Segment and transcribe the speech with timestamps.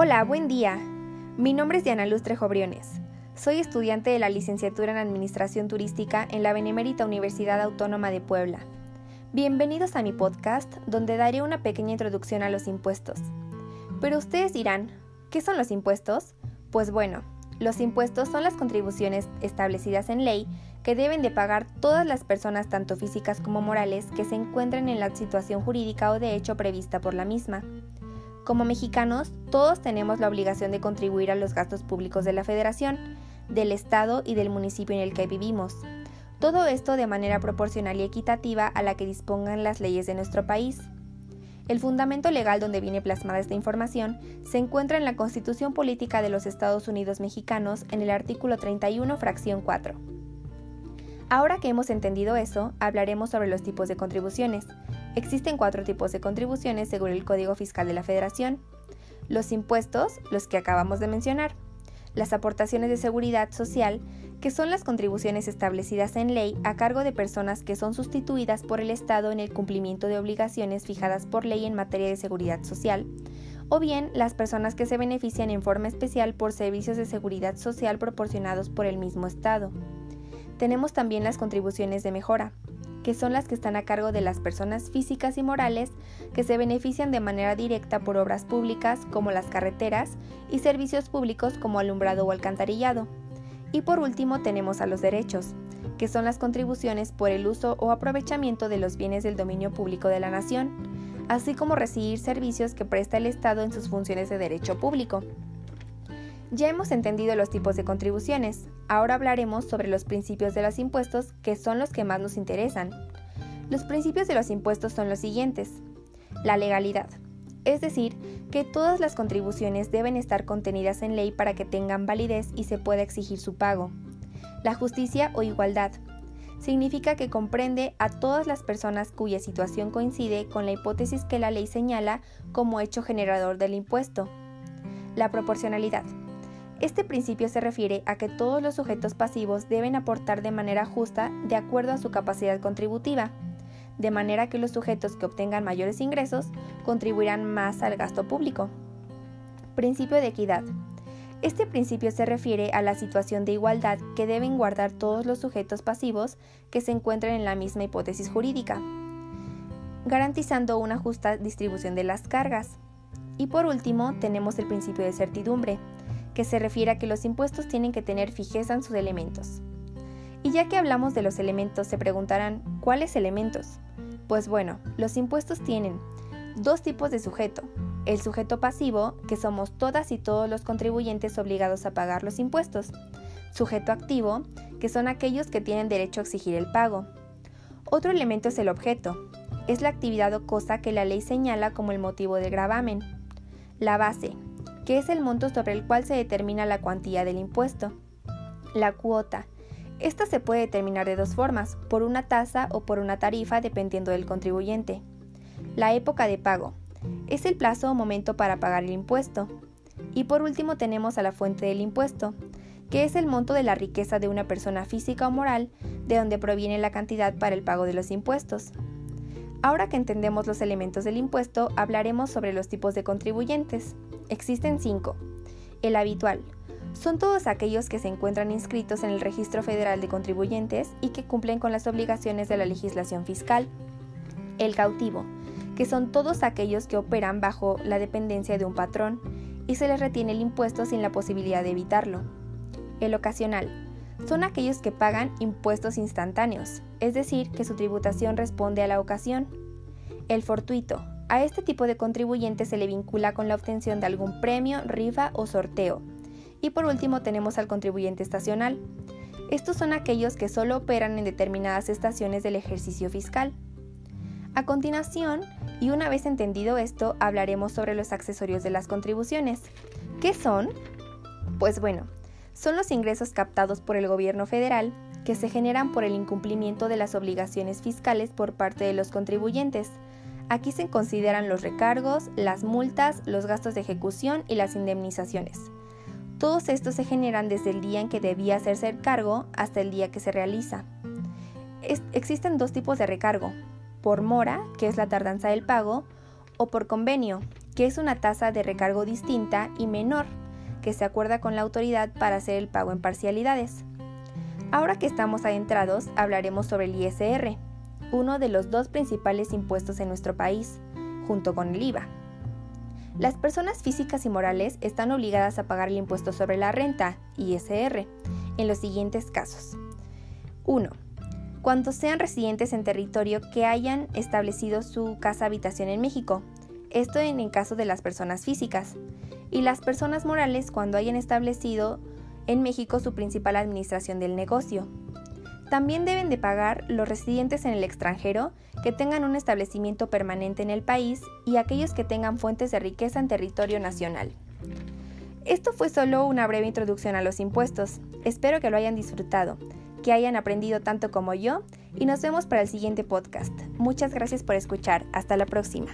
[0.00, 0.76] Hola, buen día.
[1.38, 3.00] Mi nombre es Diana Luz Trejo Briones.
[3.34, 8.60] Soy estudiante de la licenciatura en Administración Turística en la Benemérita Universidad Autónoma de Puebla.
[9.32, 13.18] Bienvenidos a mi podcast, donde daré una pequeña introducción a los impuestos.
[14.00, 14.92] Pero ustedes dirán,
[15.30, 16.36] ¿qué son los impuestos?
[16.70, 17.24] Pues bueno,
[17.58, 20.46] los impuestos son las contribuciones establecidas en ley
[20.84, 25.00] que deben de pagar todas las personas, tanto físicas como morales, que se encuentren en
[25.00, 27.64] la situación jurídica o de hecho prevista por la misma.
[28.48, 32.96] Como mexicanos, todos tenemos la obligación de contribuir a los gastos públicos de la Federación,
[33.50, 35.74] del Estado y del municipio en el que vivimos.
[36.38, 40.46] Todo esto de manera proporcional y equitativa a la que dispongan las leyes de nuestro
[40.46, 40.80] país.
[41.68, 44.18] El fundamento legal donde viene plasmada esta información
[44.50, 49.14] se encuentra en la Constitución Política de los Estados Unidos Mexicanos en el artículo 31,
[49.18, 49.94] fracción 4.
[51.28, 54.64] Ahora que hemos entendido eso, hablaremos sobre los tipos de contribuciones.
[55.18, 58.60] Existen cuatro tipos de contribuciones según el Código Fiscal de la Federación.
[59.28, 61.56] Los impuestos, los que acabamos de mencionar.
[62.14, 64.00] Las aportaciones de seguridad social,
[64.40, 68.80] que son las contribuciones establecidas en ley a cargo de personas que son sustituidas por
[68.80, 73.04] el Estado en el cumplimiento de obligaciones fijadas por ley en materia de seguridad social,
[73.70, 77.98] o bien las personas que se benefician en forma especial por servicios de seguridad social
[77.98, 79.72] proporcionados por el mismo Estado.
[80.58, 82.52] Tenemos también las contribuciones de mejora,
[83.08, 85.92] que son las que están a cargo de las personas físicas y morales
[86.34, 90.18] que se benefician de manera directa por obras públicas como las carreteras
[90.50, 93.08] y servicios públicos como alumbrado o alcantarillado.
[93.72, 95.54] Y por último tenemos a los derechos,
[95.96, 100.08] que son las contribuciones por el uso o aprovechamiento de los bienes del dominio público
[100.08, 100.70] de la nación,
[101.28, 105.22] así como recibir servicios que presta el Estado en sus funciones de derecho público.
[106.50, 111.34] Ya hemos entendido los tipos de contribuciones, ahora hablaremos sobre los principios de los impuestos,
[111.42, 112.90] que son los que más nos interesan.
[113.68, 115.70] Los principios de los impuestos son los siguientes.
[116.44, 117.10] La legalidad,
[117.66, 118.16] es decir,
[118.50, 122.78] que todas las contribuciones deben estar contenidas en ley para que tengan validez y se
[122.78, 123.90] pueda exigir su pago.
[124.64, 125.92] La justicia o igualdad,
[126.60, 131.50] significa que comprende a todas las personas cuya situación coincide con la hipótesis que la
[131.50, 134.30] ley señala como hecho generador del impuesto.
[135.14, 136.04] La proporcionalidad
[136.80, 141.32] este principio se refiere a que todos los sujetos pasivos deben aportar de manera justa
[141.48, 143.32] de acuerdo a su capacidad contributiva,
[143.98, 146.46] de manera que los sujetos que obtengan mayores ingresos
[146.84, 148.70] contribuirán más al gasto público.
[149.74, 150.62] Principio de equidad.
[151.42, 155.82] Este principio se refiere a la situación de igualdad que deben guardar todos los sujetos
[155.82, 156.36] pasivos
[156.70, 158.80] que se encuentren en la misma hipótesis jurídica,
[160.04, 162.78] garantizando una justa distribución de las cargas.
[163.36, 165.78] Y por último, tenemos el principio de certidumbre,
[166.38, 169.60] que se refiere a que los impuestos tienen que tener fijeza en sus elementos.
[170.44, 173.80] Y ya que hablamos de los elementos, se preguntarán, ¿cuáles elementos?
[174.28, 175.98] Pues bueno, los impuestos tienen
[176.54, 177.62] dos tipos de sujeto.
[178.06, 182.92] El sujeto pasivo, que somos todas y todos los contribuyentes obligados a pagar los impuestos.
[183.52, 184.44] Sujeto activo,
[184.78, 187.04] que son aquellos que tienen derecho a exigir el pago.
[187.84, 189.16] Otro elemento es el objeto.
[189.66, 193.00] Es la actividad o cosa que la ley señala como el motivo del gravamen.
[193.80, 194.36] La base,
[194.88, 197.92] que es el monto sobre el cual se determina la cuantía del impuesto.
[198.74, 199.46] La cuota.
[199.98, 204.12] Esta se puede determinar de dos formas, por una tasa o por una tarifa dependiendo
[204.12, 205.02] del contribuyente.
[205.76, 206.72] La época de pago.
[207.26, 209.46] Es el plazo o momento para pagar el impuesto.
[210.14, 212.32] Y por último tenemos a la fuente del impuesto,
[212.88, 215.68] que es el monto de la riqueza de una persona física o moral,
[216.06, 218.72] de donde proviene la cantidad para el pago de los impuestos.
[219.60, 223.96] Ahora que entendemos los elementos del impuesto, hablaremos sobre los tipos de contribuyentes.
[224.28, 225.16] Existen cinco.
[225.82, 226.42] El habitual.
[226.92, 231.24] Son todos aquellos que se encuentran inscritos en el Registro Federal de Contribuyentes y que
[231.24, 233.68] cumplen con las obligaciones de la legislación fiscal.
[234.58, 235.24] El cautivo,
[235.76, 239.20] que son todos aquellos que operan bajo la dependencia de un patrón
[239.66, 242.22] y se les retiene el impuesto sin la posibilidad de evitarlo.
[243.00, 243.87] El ocasional,
[244.26, 249.46] son aquellos que pagan impuestos instantáneos, es decir, que su tributación responde a la ocasión.
[250.28, 251.04] El fortuito.
[251.28, 255.30] A este tipo de contribuyente se le vincula con la obtención de algún premio, rifa
[255.34, 256.00] o sorteo.
[256.60, 258.78] Y por último tenemos al contribuyente estacional.
[259.50, 263.52] Estos son aquellos que solo operan en determinadas estaciones del ejercicio fiscal.
[264.54, 265.42] A continuación,
[265.80, 269.62] y una vez entendido esto, hablaremos sobre los accesorios de las contribuciones.
[270.20, 270.70] ¿Qué son?
[271.58, 272.06] Pues bueno,
[272.58, 274.92] son los ingresos captados por el gobierno federal
[275.24, 279.90] que se generan por el incumplimiento de las obligaciones fiscales por parte de los contribuyentes.
[280.48, 285.60] Aquí se consideran los recargos, las multas, los gastos de ejecución y las indemnizaciones.
[286.38, 289.90] Todos estos se generan desde el día en que debía hacerse el cargo hasta el
[289.90, 290.84] día que se realiza.
[292.12, 293.52] existen dos tipos de recargo,
[294.02, 296.04] por mora, que es la tardanza del pago,
[296.56, 297.40] o por convenio,
[297.76, 300.26] que es una tasa de recargo distinta y menor
[300.80, 303.84] que se acuerda con la autoridad para hacer el pago en parcialidades.
[304.70, 307.56] Ahora que estamos adentrados, hablaremos sobre el ISR,
[308.12, 310.78] uno de los dos principales impuestos en nuestro país,
[311.26, 312.06] junto con el IVA.
[313.18, 318.06] Las personas físicas y morales están obligadas a pagar el impuesto sobre la renta, ISR,
[318.56, 319.76] en los siguientes casos.
[320.64, 320.90] 1.
[321.62, 326.42] Cuando sean residentes en territorio que hayan establecido su casa habitación en México,
[326.90, 328.94] esto en el caso de las personas físicas,
[329.50, 331.98] y las personas morales cuando hayan establecido
[332.46, 334.86] en México su principal administración del negocio,
[335.70, 338.52] también deben de pagar los residentes en el extranjero
[338.82, 343.20] que tengan un establecimiento permanente en el país y aquellos que tengan fuentes de riqueza
[343.20, 344.32] en territorio nacional.
[345.44, 348.00] Esto fue solo una breve introducción a los impuestos.
[348.24, 349.56] Espero que lo hayan disfrutado,
[350.02, 351.62] que hayan aprendido tanto como yo
[351.96, 353.52] y nos vemos para el siguiente podcast.
[353.78, 355.06] Muchas gracias por escuchar.
[355.12, 355.90] Hasta la próxima.